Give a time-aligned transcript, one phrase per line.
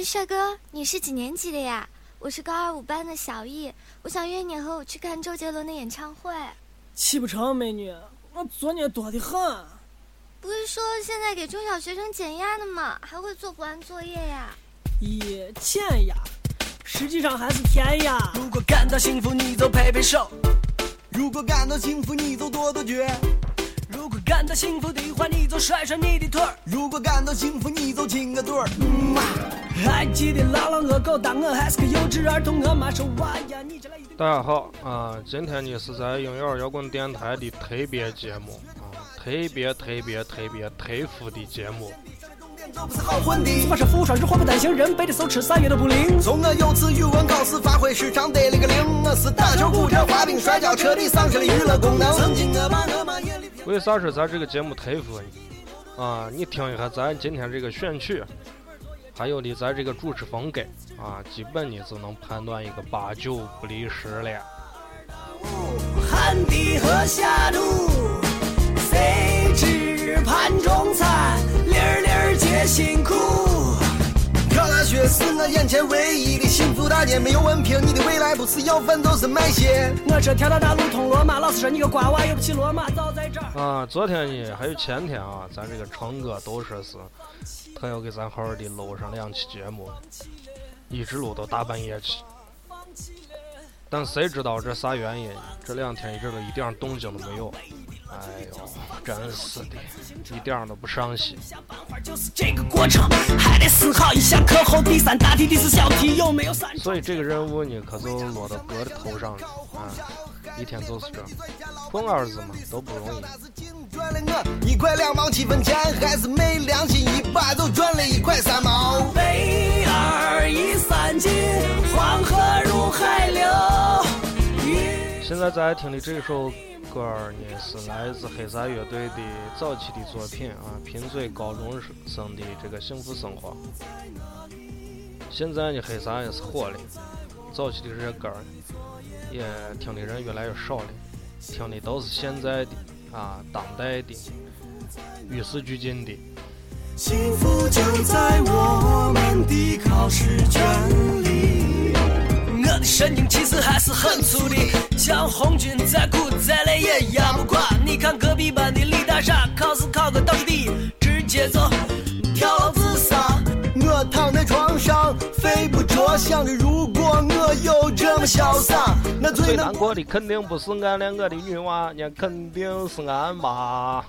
[0.00, 1.86] 哎，帅哥，你是几年级的呀？
[2.18, 6.32] 我是高二五班的小易，我想约你和我去看周杰伦的演唱会。
[6.96, 7.94] 去不成，美女，
[8.32, 9.38] 我作业多的很。
[10.40, 12.98] 不是说现在给中小学生减压的吗？
[13.02, 14.48] 还会做不完作业呀？
[15.02, 16.14] 咦，减压，
[16.82, 18.18] 实际上还是填压。
[18.36, 20.30] 如果感到幸福，你就拍拍手；
[21.10, 23.06] 如果感到幸福，你就跺跺脚；
[23.90, 28.66] 如果感到幸福的话，你就甩甩你的腿儿；如果感到幸福，你就亲个嘴儿。
[29.74, 35.16] 还记得老狼恶狗，当我还是个幼稚儿童，我妈说娃呀，你这来一大家好啊！
[35.24, 41.92] 今天呢是在婴幼儿摇滚电台的特别节目啊，特别特别特别特殊的节目。
[42.74, 43.50] 都不是好混的。
[43.70, 46.20] 我是福双是祸不单行，人背的手吃啥药都不灵。
[46.20, 52.12] 从我有次语文考试发挥失常得了个零，我是打球、骨折、滑冰、摔跤，彻底丧失了娱乐功能。
[52.12, 56.04] 曾经我把我妈眼里为啥说咱这个节目特殊呢？
[56.04, 58.22] 啊，你听一下咱今天这个选曲，
[59.20, 60.62] 还有的咱这个主持风格
[60.96, 64.40] 啊，基本你就能判断一个八九不离十了。
[66.10, 67.58] 旱地和下土，
[68.78, 73.12] 谁知盘中餐，粒粒皆辛苦。
[74.90, 79.94] 考大学是我眼前唯一的幸福大街，没有文凭，你的未来不是要饭就是卖血。
[80.08, 83.46] 我这条条大路通罗马，老师说你个瓜娃，又不骑罗马早在这儿。
[83.60, 86.96] 啊，昨天呢还有前天啊，咱这个成哥都说是
[87.80, 89.88] 他要给咱好好的录上两期节目，
[90.88, 92.24] 一直录到大半夜去。
[93.88, 95.30] 但谁知道这啥原因？
[95.64, 97.52] 这两天一直都一点动静都没有。
[98.12, 98.68] 哎呦，
[99.04, 99.76] 真是的，
[100.34, 101.38] 一点都不上心。
[102.02, 103.08] 就是这个过程，
[103.38, 106.76] 还得思考一下课后第三大题、第四小题有没有三。
[106.78, 109.88] 所以这个任务呢，可就落到哥的头上了啊！
[110.58, 111.24] 一天就是这，
[111.90, 113.20] 混儿子嘛都不容易。
[113.92, 119.00] 赚了我一块两毛七分钱，还是没良心，一把就赚了一块三毛。
[119.14, 121.30] 北二一三进，
[121.94, 123.44] 黄河入海流。
[125.22, 126.52] 现在咱听的这首
[126.92, 129.16] 歌儿呢，是来自黑撒乐队的
[129.58, 133.56] 早期的作品啊，贫嘴高中生的这个幸福生活。
[135.30, 136.78] 现在呢，黑撒也是火了，
[137.52, 138.36] 早期的这些歌儿
[139.30, 139.44] 也
[139.78, 140.88] 听的人越来越少了，
[141.40, 142.70] 听的都是现在的
[143.12, 144.16] 啊，当代的，
[145.30, 146.18] 与时俱进的。
[146.96, 150.60] 幸福就在我们的考试卷
[151.22, 151.69] 里。
[152.80, 154.56] 的神经其实还是很粗的，
[154.96, 157.68] 像红军再苦再累也压不垮。
[157.84, 161.60] 你看隔壁班的李大傻，考试考个倒数第一，直接就
[162.34, 163.38] 跳楼自杀。
[163.76, 174.02] 我躺在床上，睡不着，想着如果我有这么潇洒，那最难难过的肯定不是俺两个的女娃，那肯定是俺妈。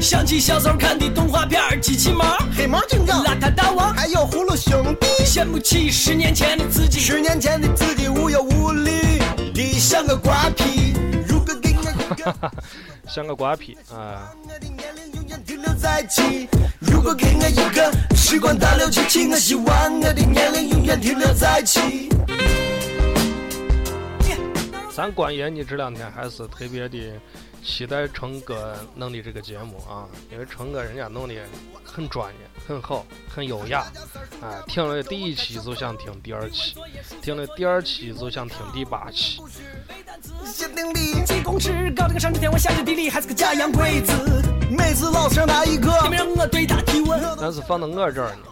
[0.00, 2.24] 想起小时候看的动画片儿，机器猫、
[2.56, 5.06] 黑猫警长、邋遢大王，还有葫芦兄弟。
[5.24, 9.18] 羡慕起十年前的自己，十年前的自己无忧无虑
[9.52, 10.94] 的像个瓜皮。
[11.26, 12.52] 如果给我一个，
[13.08, 14.32] 像个瓜皮啊！
[14.44, 16.48] 我的年龄永远停留在一起。
[16.78, 22.08] 如果给我一个时光倒流机器，我希望我的年龄永远停留在一起。
[24.96, 27.20] 咱关爷，你这两天还是特别的
[27.62, 31.34] 期待成哥弄的这个节目啊，因为成哥人家弄的
[31.84, 33.84] 很专业、很好、很优雅，
[34.42, 36.76] 哎，听了第一期就想听第二期，
[37.20, 39.38] 听了第二期就想听第八期。
[40.46, 44.14] 限定里几公尺高这个上知天文，下知地理，还是个假洋鬼子。
[44.70, 47.22] 每次老师拿一个，也没让我对他提问。
[47.38, 48.46] 但是放到我这儿呢，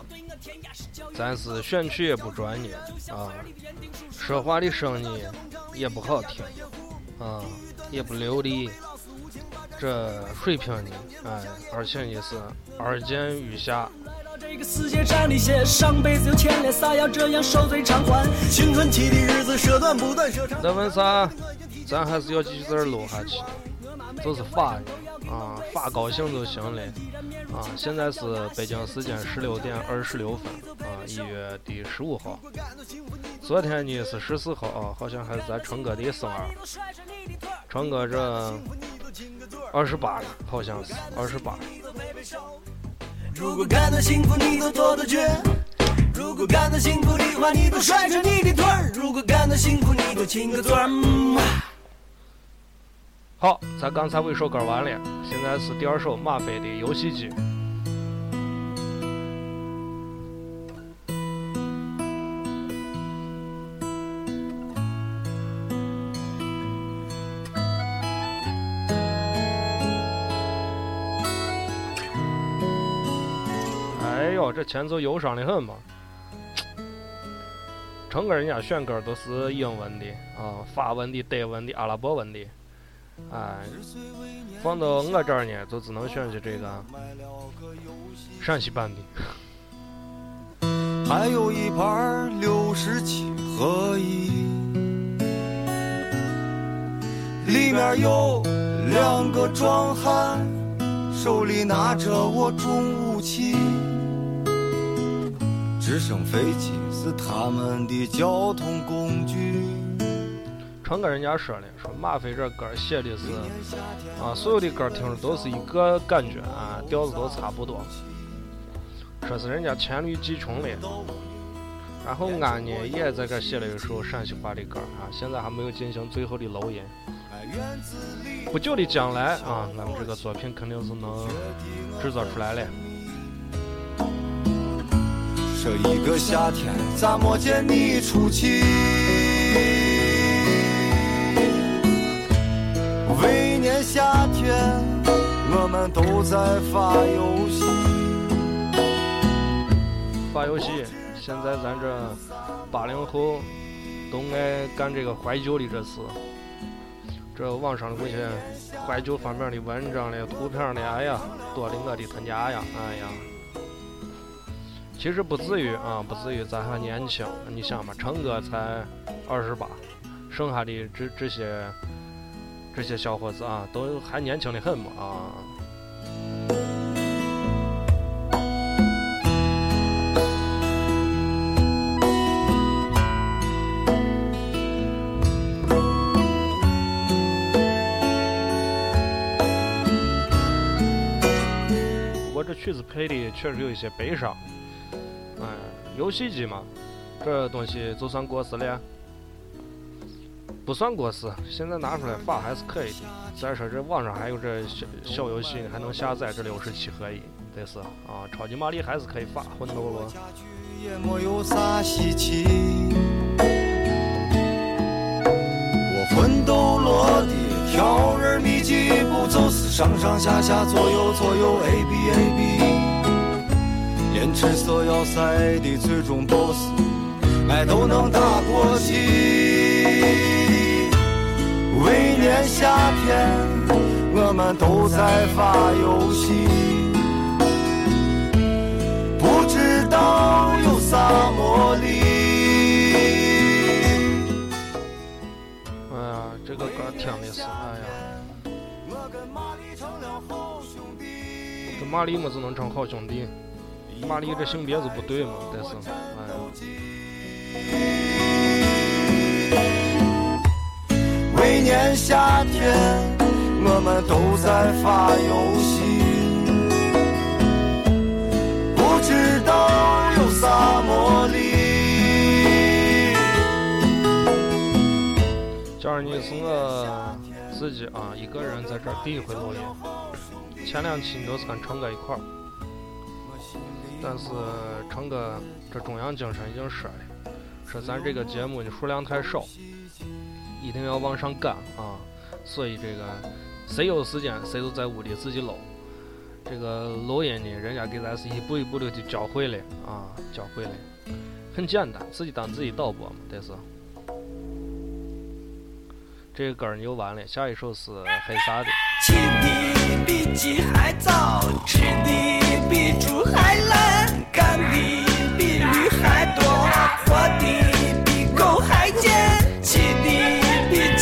[1.14, 2.74] 咱是选曲也不专业
[3.08, 3.32] 啊，
[4.26, 5.20] 说话的声音
[5.74, 6.42] 也不好听
[7.18, 7.44] 啊，
[7.90, 8.70] 也不流利，
[9.78, 10.90] 这水平呢，
[11.26, 11.42] 哎，
[11.74, 12.36] 而且也是
[12.78, 13.86] 二见余下。
[14.40, 18.26] 这个世界上的些上辈子有牵连，啥要这样受罪偿还？
[18.50, 21.30] 青春期的日子说短不短，说长那为啥
[21.86, 23.36] 咱还是要继续在这儿录下去？
[24.24, 24.84] 就是法呢
[25.30, 26.82] 啊，发高兴就行了
[27.52, 27.64] 啊！
[27.76, 28.20] 现在是
[28.56, 30.52] 北京时间十六点二十六分
[30.86, 32.38] 啊，一月的十五号。
[33.40, 36.34] 昨天呢是十四号啊，好像还是咱成哥的生日。
[37.68, 38.60] 成哥这
[39.72, 41.58] 二十八了，好像是二十八。
[43.34, 45.18] 如果感到幸福，你就跺跺脚；
[46.14, 50.86] 如果感到幸福的话，你就甩甩你的腿儿；如果感到幸福，你就亲个嘴儿。
[50.86, 51.70] 嗯啊
[53.44, 57.28] 好，咱刚才一首歌完了，现在是第二首马飞的《游戏机》。
[74.02, 75.74] 哎呦，这前奏忧伤的很嘛！
[78.08, 80.06] 成个人家选歌都是英文的
[80.38, 82.38] 啊，法文的、德文的、阿拉伯文的，
[83.30, 83.64] 哎，
[84.62, 86.84] 放到我这儿呢，就只能选择这个
[88.40, 89.00] 陕西版的。
[91.06, 94.30] 还有一盘六十七合一，
[97.46, 98.42] 里面有
[98.90, 100.40] 两个壮汉，
[101.12, 103.54] 手里拿着我重武器。
[105.80, 109.63] 直升飞机是他们的交通工具。
[110.84, 113.32] 成跟人家说的，说马飞这歌写的是
[114.22, 117.82] 啊，所有的歌听着都是一个感觉啊，调子都差不多。
[119.26, 120.68] 说是人家黔驴技穷的，
[122.04, 126.82] 然后俺呢也在这写了一首陕西话的歌啊，现在还没有进行最后的录音。
[128.52, 131.26] 不久的将来啊，俺们这个作品肯定是能
[132.02, 132.66] 制作出来的。
[135.62, 138.62] 这一个夏天，咋没见你出去？
[143.24, 144.54] 每年夏天，
[145.50, 147.64] 我们都在发游戏。
[150.30, 150.84] 发游戏，
[151.18, 152.14] 现在咱这
[152.70, 153.40] 八零后
[154.12, 156.00] 都爱干这个怀旧的这事。
[157.34, 158.28] 这网上的这些
[158.86, 161.18] 怀旧方面的文章的、图片的，哎呀，
[161.54, 162.62] 多的我的他家呀！
[162.76, 163.08] 哎呀，
[164.98, 167.26] 其实不至于啊，不至于，咱还年轻。
[167.48, 168.84] 你想吧，成哥才
[169.26, 169.66] 二十八，
[170.30, 171.64] 剩下的这这些
[172.76, 175.30] 这些小伙子啊，都还年轻的很嘛啊。
[192.56, 194.34] 曲子配的确实有一些悲伤，
[195.38, 195.44] 哎，
[195.98, 196.62] 游戏机嘛，
[197.22, 198.80] 这东西就算过时了，
[200.64, 203.00] 不算过时，现在拿出来发还是可以的。
[203.38, 207.20] 再说这网上还有这小小游戏，还能下载这六十七合一，
[207.54, 210.10] 得是啊，超级玛丽还是可以发魂斗罗。
[210.82, 212.44] 也没有啥稀奇
[215.92, 217.28] 我魂斗罗的。
[217.70, 222.40] 跳人秘籍步骤是上上下下左右左右 A B A B，
[224.14, 226.70] 连赤色要塞的最终 BOSS，
[227.50, 229.73] 哎都能打过去。
[231.82, 233.28] 每年夏天，
[234.14, 236.46] 我们都在发游戏，
[239.18, 241.84] 不知道有啥魔力。
[246.46, 247.84] 这个歌听的是，哎呀，
[249.10, 249.26] 跟
[251.88, 253.26] 玛丽么只能成好兄弟，
[254.06, 256.28] 玛丽这性别是不对嘛，但是，哎
[258.28, 258.33] 呀。
[261.64, 262.76] 年夏天，
[263.64, 265.80] 我们都在发游戏，
[268.76, 271.34] 不知道有啥魔力。
[275.80, 277.16] 假如你是我
[277.58, 282.20] 自己啊，一个人在这儿第一回录音，前两期你都是跟成哥一块儿，
[284.02, 284.28] 但是
[284.90, 285.40] 成哥
[285.72, 287.32] 这中央精神已经说了，
[287.66, 289.42] 说咱这个节目的数量太少，
[290.64, 292.00] 一定要往上赶啊，
[292.42, 293.04] 所以这个
[293.68, 295.58] 谁有时间谁都在屋里自己录，
[296.42, 300.70] 这个录音呢，人家给咱是一步一步的就教会了啊，教会了，
[301.54, 303.50] 很简单，自己当自己导播嘛，但是。
[306.36, 307.92] 这个歌儿就完了，下一首是
[308.26, 308.66] 黑撒的。
[309.06, 314.70] 起的比鸡还早，吃的比猪还懒，干的
[315.38, 316.42] 比驴还多，
[317.04, 317.44] 活的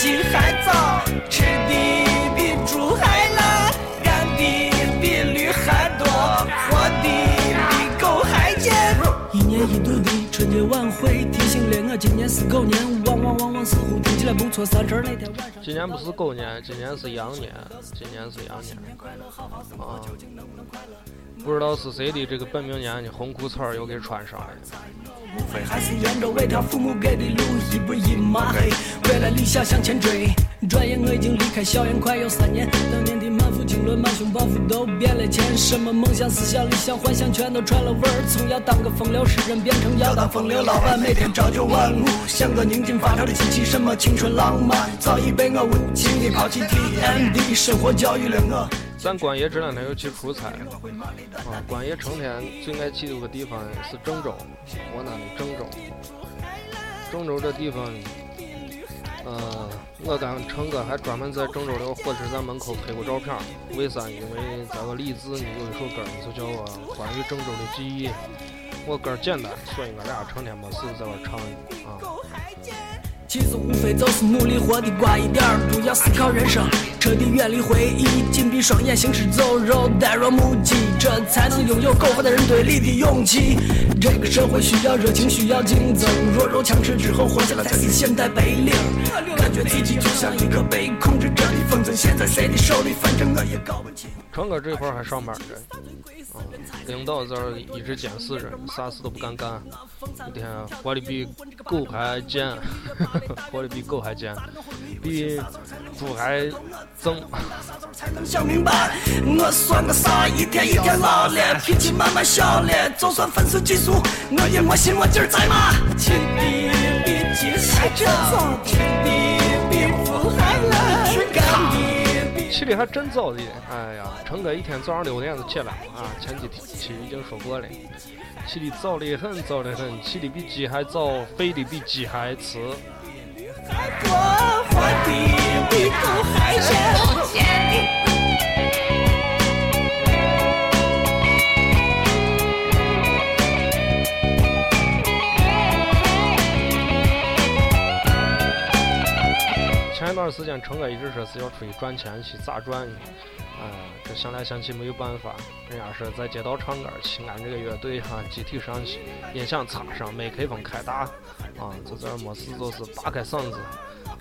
[0.02, 1.70] 的比鸡还早，吃的
[2.34, 4.42] 比猪还懒，干的
[5.00, 7.06] 比驴还多，活的
[7.70, 8.74] 比狗还贱。
[9.32, 12.76] 一年一度的春节晚会提醒了我，今年是狗年。
[13.04, 13.64] 汪汪汪！
[13.64, 14.66] 似乎听起来不错。
[14.66, 17.52] 三十那天晚上，今年不是狗年，今年是羊年，
[17.94, 18.76] 今年是羊年。
[19.78, 20.00] 啊，
[21.44, 24.46] 不知道是谁的这个本命年，的红裤衩又给穿上了。
[25.66, 28.70] 还是沿着为他父母给的路，一步一马黑，
[29.08, 30.28] 为了理想向前追。
[30.68, 38.24] 转眼我已经离开校园快有三年，当年的满腹经纶、满胸抱负都变了钱，什么梦想、思想、理想、幻想全都串了味儿。
[38.28, 43.64] 从要当个风流诗人变成要当风流老板，每天朝九晚五，像个宁静发条的机器。
[43.64, 46.60] 什么青春浪漫，早已被我无情地抛弃。
[46.60, 48.91] TMD 生活教育了我。
[49.02, 54.30] 咱关爷这两天又去出差，啊，关爷成天最爱去的个地方是郑州，
[54.94, 55.66] 河南的郑州。
[57.10, 57.84] 郑州这地方，
[59.24, 59.68] 呃，
[60.04, 63.36] 我跟成哥还专门在郑州的火车站门口拍过照片。
[63.76, 64.08] 为啥？
[64.08, 66.64] 因为在我励志呢有一首歌，就叫我
[66.96, 68.08] 关于郑州的记忆。
[68.86, 71.40] 我歌简单，所以我俩成天没事在这唱
[71.90, 71.98] 啊。
[73.32, 76.68] 其实无非就是努力活得乖一点，不要思考人生，
[77.00, 83.56] 彻底远离回忆，紧闭双眼，行尸走肉，呆若木鸡，这才能拥有篝火的人堆里的勇气。
[83.98, 88.74] 这个社会需要热情，需要竞争，弱肉强食之后活下来才是现代白领。
[89.38, 94.10] 感觉自己就像一颗被控制着的风筝，现在谁的手里，反正我也搞不清。
[94.32, 95.54] 成哥这块儿还上班着，
[96.32, 96.40] 啊，
[96.86, 99.62] 领导这儿一直监视着，啥事都不敢干，
[100.26, 100.48] 一天
[100.82, 101.28] 活的比
[101.62, 102.56] 狗还贱。
[103.50, 104.34] 活得比狗还贱，
[105.02, 105.38] 比
[105.98, 106.50] 猪还
[106.96, 107.14] 脏。
[107.92, 108.96] 才能想明白，
[109.38, 110.26] 我算个啥？
[110.26, 112.90] 一天一天老了，脾气慢慢小了。
[112.98, 115.72] 就算粉丝我也没心没劲儿在嘛。
[115.98, 116.42] 亲的
[117.04, 119.10] 比鸡还真早，亲的
[119.70, 120.72] 比富还懒，
[122.52, 123.40] 起的还真早的。
[123.70, 127.66] 哎呀，成哥一天早上六点就起来啊，前几期已经说过了。
[128.46, 132.58] 起的早的很，早的很，起的比鸡还早，飞的比鸡还吃。
[150.22, 152.96] 段时间，成哥一直说是要出去赚钱，去咋赚呢？
[153.58, 153.66] 啊，
[154.04, 155.34] 这想来想去没有办法，
[155.68, 159.00] 人家说在街道唱歌，去俺这个乐队哈，集体上去，
[159.34, 161.00] 音响插上，麦克风开大，
[161.58, 163.58] 啊，就这没事就是打开嗓子，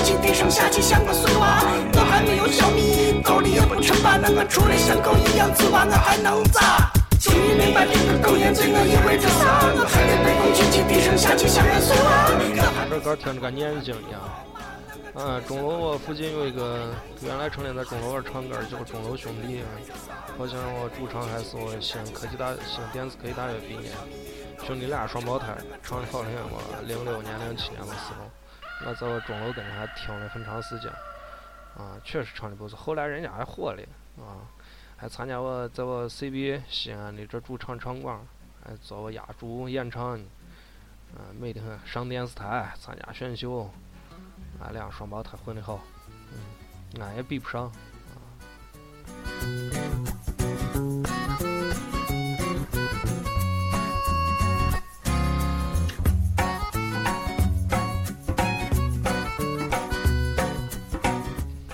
[0.00, 1.60] 举起低声下气像个碎娃，
[1.92, 6.90] 我还没有小米，兜里也不称霸，那我除了像狗一样吃完我还能咋？
[7.20, 9.60] 终于明白这个狗眼对我意味着啥？
[9.76, 12.32] 我还得被公举起低声下气像个碎娃。
[12.88, 14.20] 这歌听着跟念经一样。
[15.12, 16.88] 啊，钟楼我附近有一个，
[17.20, 19.60] 原来成天在钟楼那唱歌叫钟楼兄弟，
[20.38, 23.92] 好像我主唱还是我西安科技大、西安电子科技大学毕业，
[24.64, 25.52] 兄弟俩双胞胎，
[25.84, 26.32] 唱的好听。
[26.48, 26.56] 我
[26.88, 28.24] 零六年、零七年的时候，
[28.86, 30.90] 我在我钟楼跟还听了很长时间，
[31.76, 32.78] 啊，确实唱的不错。
[32.78, 33.82] 后来人家还火了，
[34.22, 34.40] 啊，
[34.96, 38.18] 还参加我在我 CBA 西安的这主场场馆，
[38.64, 40.18] 还做我压轴演唱，
[41.14, 43.70] 啊，美的很，上电视台参加选秀。
[44.62, 45.80] 俺俩双胞胎混的好，
[46.32, 47.64] 嗯，俺也比不上。
[47.66, 47.70] 啊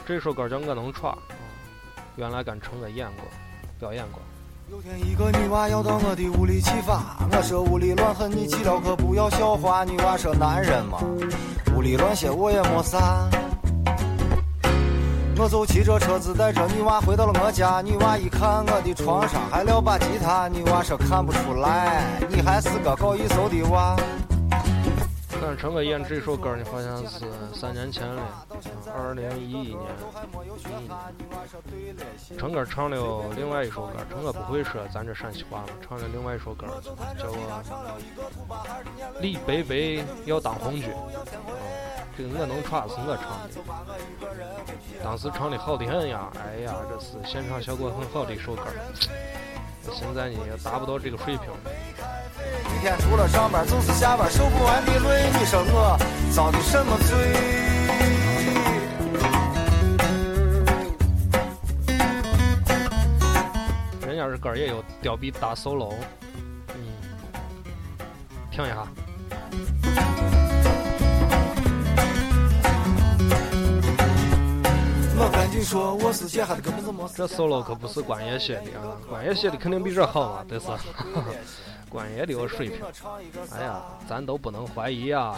[0.06, 1.18] 这首歌叫我能闯，
[2.14, 3.24] 原来跟成哥演过，
[3.80, 4.22] 表演过。
[4.70, 9.82] 有天一个女娃要到我的屋里去发，我说屋里乱很，你去了可不要笑话。
[9.82, 11.00] 女娃说男人嘛，
[11.74, 13.28] 屋里乱些我也没啥。
[15.38, 23.96] 我就骑着车子带着女娃回到了我家，女娃一看我的床上还撂把吉他，女娃说看不出来，你还是个搞艺术的娃。
[25.40, 27.24] 看成哥演这首歌呢，好像是
[27.54, 28.46] 三年前了，
[28.94, 29.80] 二零一一年。
[32.38, 36.66] 成哥唱了另外一首歌，成哥不会说咱这陕西话嘛，唱了另外一首歌，
[37.18, 37.62] 叫我
[39.20, 40.90] 李白白要当红军。
[42.16, 43.50] 这个我能唱是我唱的，
[45.04, 48.62] 当时唱的好的很呀，哎呀，这是现场效果很好的一首歌。
[49.94, 51.50] 现在你也达不到这个水平。
[52.74, 55.98] 一天除了上班就是下班，受不完的累，你说我
[56.32, 57.16] 遭的什么罪？
[64.06, 65.94] 人家这歌也有吊臂大 solo，
[66.74, 66.76] 嗯，
[68.50, 68.86] 听一下。
[77.14, 80.66] 这 solo 可不是关爷写的啊，关爷写的肯定比这好啊，这是，
[81.88, 82.78] 关爷的有水平。
[83.50, 85.34] 哎呀，咱都不能怀疑啊。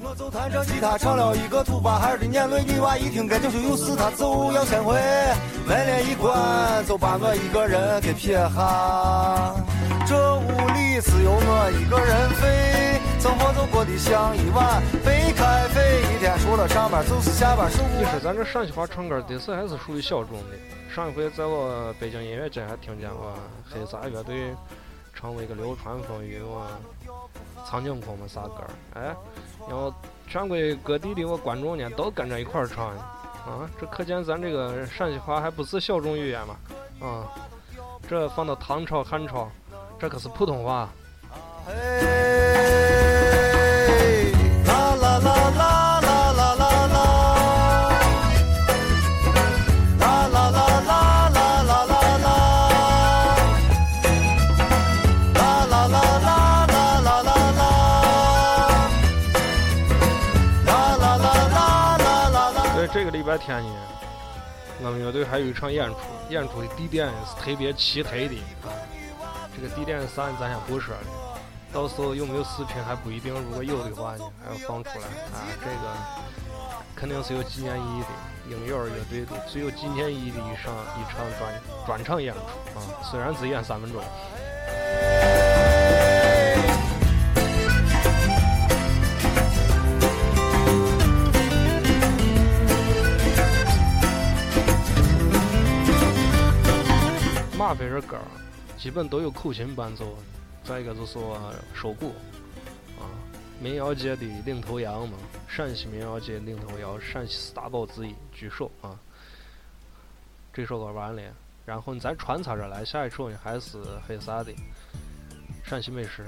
[0.00, 4.94] 我就弹着吉他唱了一个土巴孩的年轮，女娃一听感情就有事，她就要先回，
[5.66, 9.54] 门帘一关就把我一个人给撇下。
[10.08, 10.40] 这屋
[10.72, 12.98] 里只有我一个人飞。
[13.20, 17.70] 生活就过得像一碗白开水，一天除了上班就是下班。
[17.70, 20.56] 你说咱这陕西话唱歌得是还是属于小众的？
[20.94, 23.34] 上一回在我北京音乐节还听见过
[23.68, 24.54] 黑撒乐队
[25.14, 26.66] 唱过一个流川枫与我
[27.66, 29.14] 苍井空嘛啥歌哎，
[29.68, 29.92] 然后
[30.26, 32.86] 全国各地的我观众呢都跟着一块儿唱
[33.44, 36.56] 啊，这可见咱这个陕西话还不是小众语言嘛
[37.06, 37.28] 啊，
[38.08, 39.50] 这放到唐朝汉朝，
[40.00, 40.88] 这可是普通话。
[44.76, 45.78] 啦啦啦啦。
[63.10, 63.70] 礼拜天呢，
[64.80, 65.96] 我们乐队还有一场演出，
[66.30, 68.70] 演出的地点是特别奇特的啊。
[69.60, 71.00] 这个地点是啥，咱先不说了，
[71.72, 73.34] 到时候有没有视频还不一定。
[73.34, 75.42] 如果有的话呢，还要放出来啊。
[75.60, 75.96] 这个
[76.94, 78.06] 肯定是有纪念意义的，
[78.54, 82.40] 婴幼儿乐队的最有纪念意义的一场一场专专场演出
[82.78, 83.02] 啊。
[83.02, 84.00] 虽然只演三分钟。
[97.58, 98.16] 马飞这歌
[98.78, 100.14] 基本都有口琴伴奏，
[100.62, 102.12] 再一个就是说手鼓，
[102.96, 103.10] 啊，
[103.60, 105.18] 民谣界的领头羊嘛，
[105.48, 108.96] 陕西民谣界领头羊，陕西四大宝之一，举手啊。
[110.52, 111.22] 这首歌完了，
[111.66, 114.52] 然后你再穿插着来，下一首呢还是黑撒的
[115.64, 116.24] 陕西美食。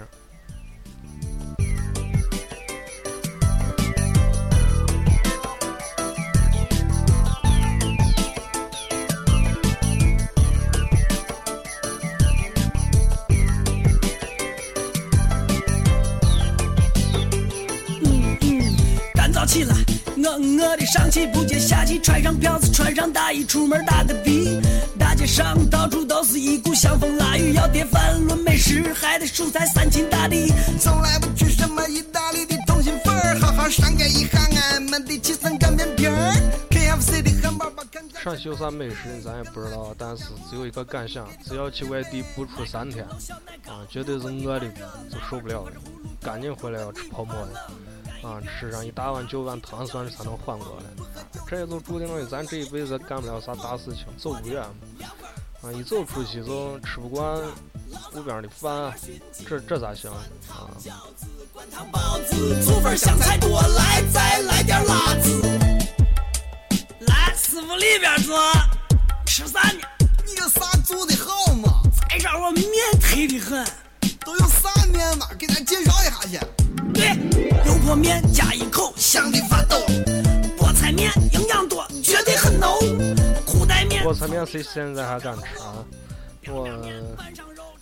[19.47, 19.75] 起来，
[20.17, 24.63] 我我的上气不接下气，穿上票子，穿上大衣，出门打个的。
[24.99, 30.53] 大街上到处都是一股香风腊雨，要点饭论美食，还得蔬菜三秦大地。
[30.79, 34.39] 从来不去什么意大利的通心粉儿，好好商量一下
[34.73, 36.33] 俺们的七层擀面皮儿。
[36.71, 37.83] KFC 的汉堡包。
[38.23, 43.03] 陕西有啥美食咱也不知道，但是只有一个感想：只要去外地不出三天，
[43.67, 44.69] 啊，绝对是饿的
[45.11, 45.73] 就受不了了，
[46.21, 47.49] 赶紧回来要吃泡馍了。
[48.23, 50.85] 啊，吃上一大碗九碗汤算是才能缓过来。
[51.49, 54.63] 这也就注定了咱这一辈子干不了啥大事情，走不远。
[55.63, 57.39] 啊，一走出去就吃不惯
[58.13, 58.93] 路边的饭，
[59.47, 60.25] 这这咋行啊？
[79.21, 79.77] 香的发抖。
[80.57, 82.71] 菠菜面营养多，绝对很浓。
[83.45, 85.85] 裤带面，菠菜面谁现在还敢吃啊？
[86.49, 86.67] 我。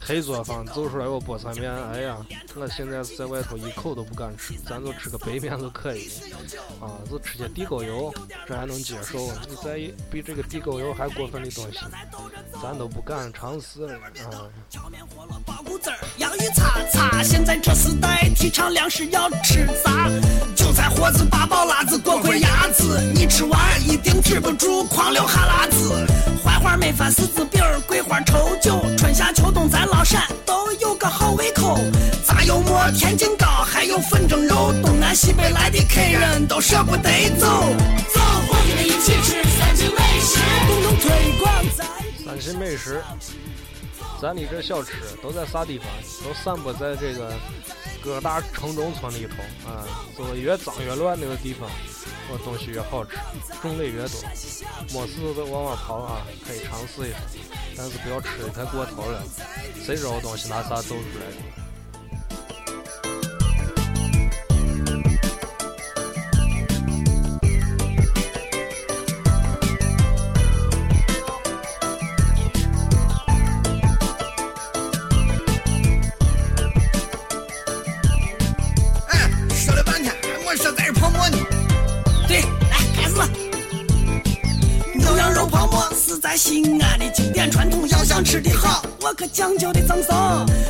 [0.09, 2.17] 黑作坊走出来个菠菜面，哎呀，
[2.55, 6.09] 我现在在外头一口都不敢吃，咱就吃个白面就可以，
[6.81, 8.11] 啊，就吃些地沟油，
[8.47, 9.19] 这还能接受。
[9.47, 9.79] 你再
[10.11, 11.79] 比这个地沟油还过分的东西，
[12.63, 13.87] 咱都不敢尝试。
[13.87, 14.49] 了啊。
[16.17, 20.09] 洋芋擦擦，现在这时代提倡粮食要吃杂，
[20.57, 26.07] 韭菜、货子、八宝、辣子、锅盔、鸭子，你吃完一定止不住狂流哈喇子。
[26.43, 27.45] 槐花焖饭、柿子
[35.19, 37.45] 西北来的客人都舍不得走。
[38.15, 41.65] 走，我们一起吃三秦美食，共同推广。
[42.25, 43.03] 三秦美食，
[44.23, 45.89] 咱的这小吃都在啥地方？
[46.23, 47.33] 都散布在这个
[48.01, 49.83] 各大城中村里头啊，
[50.17, 51.69] 就越脏越乱那个地方。
[52.31, 53.17] 我东西越好吃，
[53.61, 54.23] 种类越多，
[54.93, 57.19] 没事就往往跑啊，可以尝试一下，
[57.77, 59.21] 但是不要吃的太过头了，
[59.85, 61.68] 谁知道东西拿啥走出来的？
[86.39, 90.15] 西安的经典传统，要想吃的好，我可讲究的赠送。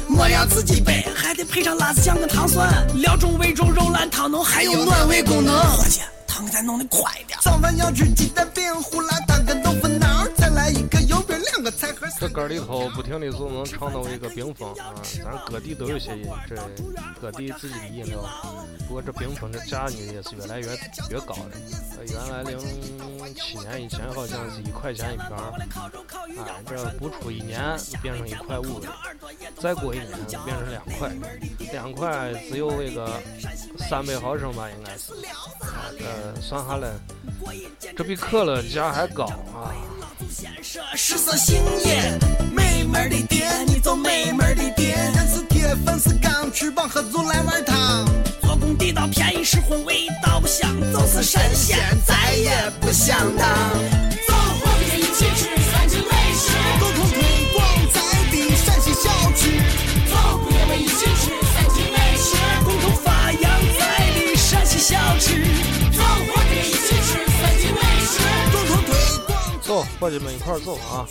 [0.08, 2.66] 馍要自己备，还得配上辣子酱跟糖蒜。
[2.94, 5.54] 料中味中肉烂汤浓，还有暖胃功能。
[5.76, 7.38] 伙计，汤给咱弄的快点。
[7.42, 10.98] 早饭要吃鸡蛋饼、胡辣汤跟豆腐脑，再来一个
[12.20, 14.94] 这歌里头不停的就能唱到一个冰峰啊，
[15.24, 16.16] 咱各地都有些
[16.48, 16.56] 这
[17.20, 18.20] 各地自己的饮料，
[18.86, 20.66] 不过这冰峰这价呢也是越来越
[21.10, 21.50] 越高了。
[22.06, 22.58] 原来零
[23.34, 25.52] 七年以前好像是一块钱一瓶儿，
[26.38, 28.96] 哎，这不出一年变成一块五了，
[29.60, 30.10] 再过一年
[30.44, 31.10] 变成两块，
[31.72, 33.20] 两块只有那个
[33.88, 35.12] 三百毫升吧，应该是，
[36.04, 36.92] 呃，算下来，
[37.96, 39.74] 这比可乐价还高啊。
[40.30, 42.18] 先说食色性也，
[42.52, 45.10] 美门的店，你走美门的店。
[45.16, 48.04] 俺是铁粉是，刚翅膀合足来玩汤。
[48.42, 53.48] 做工地道，便宜实惠，味道不香，就是神仙再也不想当。
[54.28, 57.16] 走，我们一起吃三秦美食，共同推
[57.54, 57.64] 广
[57.94, 59.48] 在地陕西小吃。
[60.10, 60.14] 走，
[60.44, 63.42] 我们一起吃三秦美食，共同发扬
[63.78, 63.80] 在
[64.14, 65.57] 地陕西小吃。
[69.78, 71.06] 走，伙计们一块儿走啊！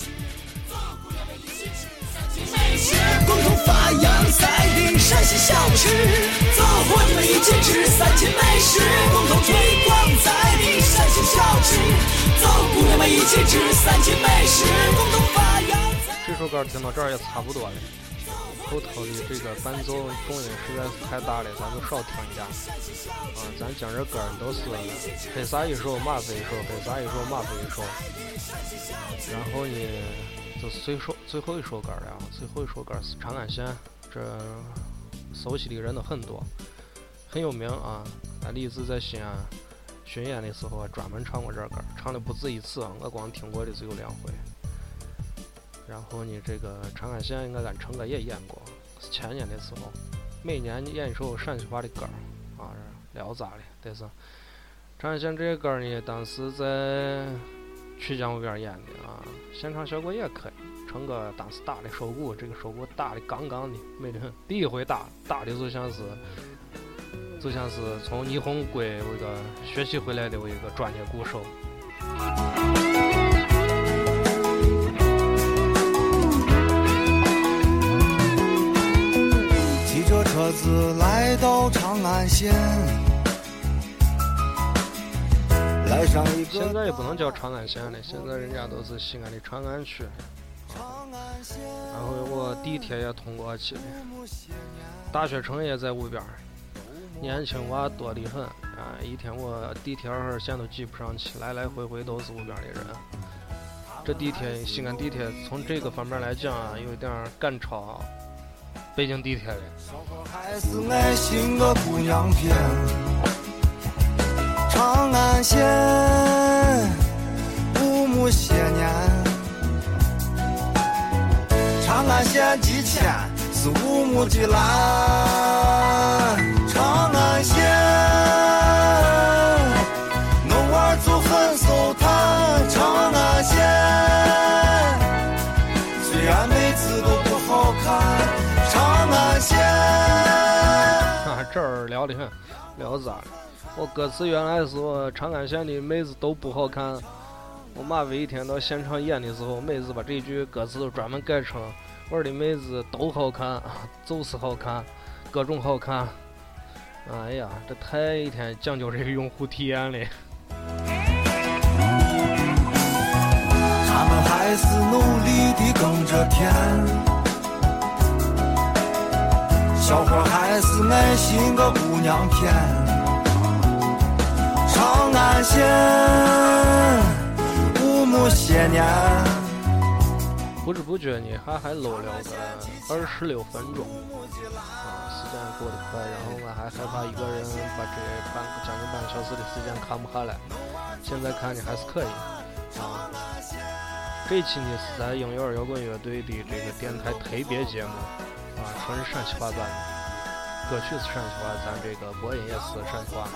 [3.25, 5.87] 共同发扬赛地陕西小吃，
[6.57, 8.81] 走，伙计们一起吃三秦美食，
[9.13, 11.79] 共同推广在地陕西小吃，
[12.41, 14.65] 走，姑娘们一起吃三秦美食，
[14.97, 15.79] 共同发扬。
[16.27, 17.71] 这首歌听到这儿也差不多了，
[18.69, 19.93] 后头的这个伴奏
[20.27, 22.45] 重音实在是太大了，咱就少听一点。
[22.45, 24.59] 啊，咱讲这歌儿都是
[25.33, 27.81] 黑啥一首马飞一首，黑啥一首马飞一首。
[29.31, 29.77] 然后呢，
[30.61, 33.65] 就是最首最后一首歌了，最后一首歌是《长安县》，
[34.13, 34.21] 这
[35.33, 36.43] 熟悉的人都很多，
[37.29, 38.03] 很有名啊。
[38.43, 39.33] 俺李志在西安
[40.05, 44.31] 巡演的时候专门唱过这歌儿，唱的不止一次，我光听过的只有两回。
[45.87, 48.61] 然后呢，这个长安县应该俺成哥也演过，
[48.99, 49.91] 是前年的时候，
[50.43, 52.09] 每年演一首陕西话的歌儿
[52.61, 52.75] 啊，
[53.13, 53.59] 聊咋的？
[53.81, 54.03] 但是
[54.99, 57.25] 长安县这些歌儿呢，当时在
[57.99, 59.23] 曲江湖边演的啊，
[59.53, 60.51] 现场效果也可以。
[60.89, 66.01] 成哥当时打的手鼓，这个手鼓打的杠杠的，没人第一回打，打的就像是
[67.41, 71.41] 就像是从霓虹国那个学习回来的我一个专业鼓手。
[80.57, 82.51] 子来到长安县，
[85.87, 90.03] 来上一个现在也不能叫长安县了，现在人家都是西安的长安区。
[90.75, 93.81] 然后我地铁也通过去了，
[95.11, 96.27] 大学城也在屋边儿，
[97.21, 98.97] 年轻娃多得很啊！
[99.01, 102.83] 一天我地铁二号线都挤不上去，来来回回都是屋边的人。
[104.03, 108.01] 这地铁，西安地铁从这个方面来讲啊，有一点赶超
[108.97, 109.57] 北京地铁了。
[110.25, 112.51] 还是爱心的姑娘片。
[114.71, 115.63] 长安县
[117.79, 118.89] 五亩些年，
[121.85, 123.03] 长安县几千
[123.53, 125.46] 是五亩的蓝。
[142.07, 142.27] 的很，
[142.77, 143.23] 聊咋了？
[143.75, 146.97] 我歌词原来说长安县的妹子都不好看，
[147.75, 151.61] 我马飞一天到现场演的时候，每次把这句歌词专门改成
[152.09, 153.61] 我的妹子都好看，
[154.05, 154.83] 就是好看，
[155.29, 156.07] 各种好看。
[157.11, 159.99] 哎呀，这太一天讲究这个用户体验了。
[163.89, 166.51] 他们还是努力地耕着田，
[169.87, 172.53] 小伙还是爱心个姑娘片。
[174.67, 175.65] 长安县
[177.81, 178.83] 五亩些年，
[180.65, 183.85] 不知不觉呢，还还搂了个二十六分钟
[184.57, 187.45] 啊，时间过得快，然后我还害怕一个人
[187.77, 187.95] 把这
[188.35, 190.35] 半将近半个小时的时间看不下来，
[191.01, 192.07] 现在看呢还是可以
[192.77, 193.07] 啊。
[194.27, 197.91] 这期呢是咱婴幼儿摇滚乐队的这个电台特别节目
[198.57, 199.59] 啊，纯陕西话版，
[200.69, 203.27] 歌曲是陕西话，咱这个播音也是陕西话，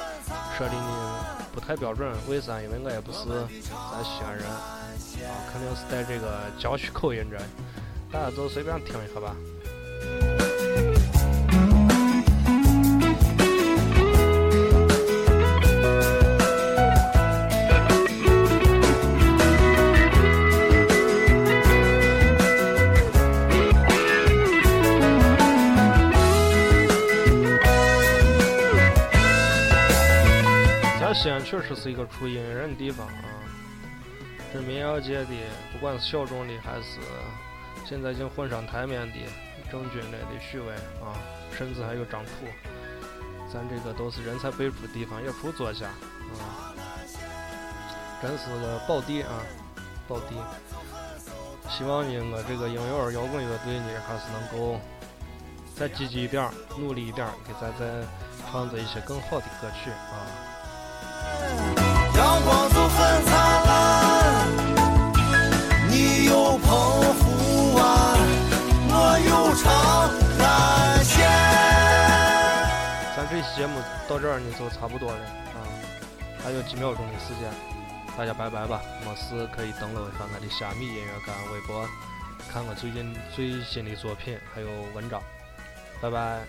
[0.57, 2.61] 说的呢不太标准，为啥？
[2.61, 3.19] 因为我也不是
[3.69, 4.45] 咱西安人。
[4.47, 4.77] 啊，
[5.51, 7.37] 肯定是带这个郊区口音这，
[8.11, 9.35] 大家就随便听一下吧。
[31.21, 33.13] 西安确实是一个出音乐人的地方啊。
[34.51, 35.29] 这民谣界的，
[35.71, 36.97] 不管是小众的还是
[37.85, 39.19] 现在已经混上台面的
[39.71, 41.13] 郑钧类的许巍啊，
[41.55, 42.31] 甚至还有张楚，
[43.53, 46.73] 咱这个都是人才辈出的地方，也出作家啊，
[48.19, 49.45] 真是个宝地啊，
[50.07, 50.35] 宝地。
[51.69, 54.81] 希望呢，我这个婴幼儿摇滚乐队呢，还是能够
[55.75, 57.85] 再积极一点，努力一点，给咱再
[58.49, 60.50] 创作一些更好的歌曲啊。
[62.21, 63.33] 阳光总很灿
[63.65, 64.45] 烂，
[65.89, 66.69] 你有澎
[67.15, 67.81] 湖湾，
[68.89, 68.93] 我
[69.25, 69.65] 有长
[70.45, 71.17] 安县。
[73.17, 75.65] 咱这期节目到这儿呢，就差不多了啊，
[76.43, 77.51] 还有几秒钟的时间，
[78.15, 78.79] 大家拜拜吧。
[79.03, 81.89] 没事可以登录一下我的虾米音乐跟微博，
[82.53, 85.19] 看我最近最新的作品还有文章。
[85.99, 86.41] 拜拜。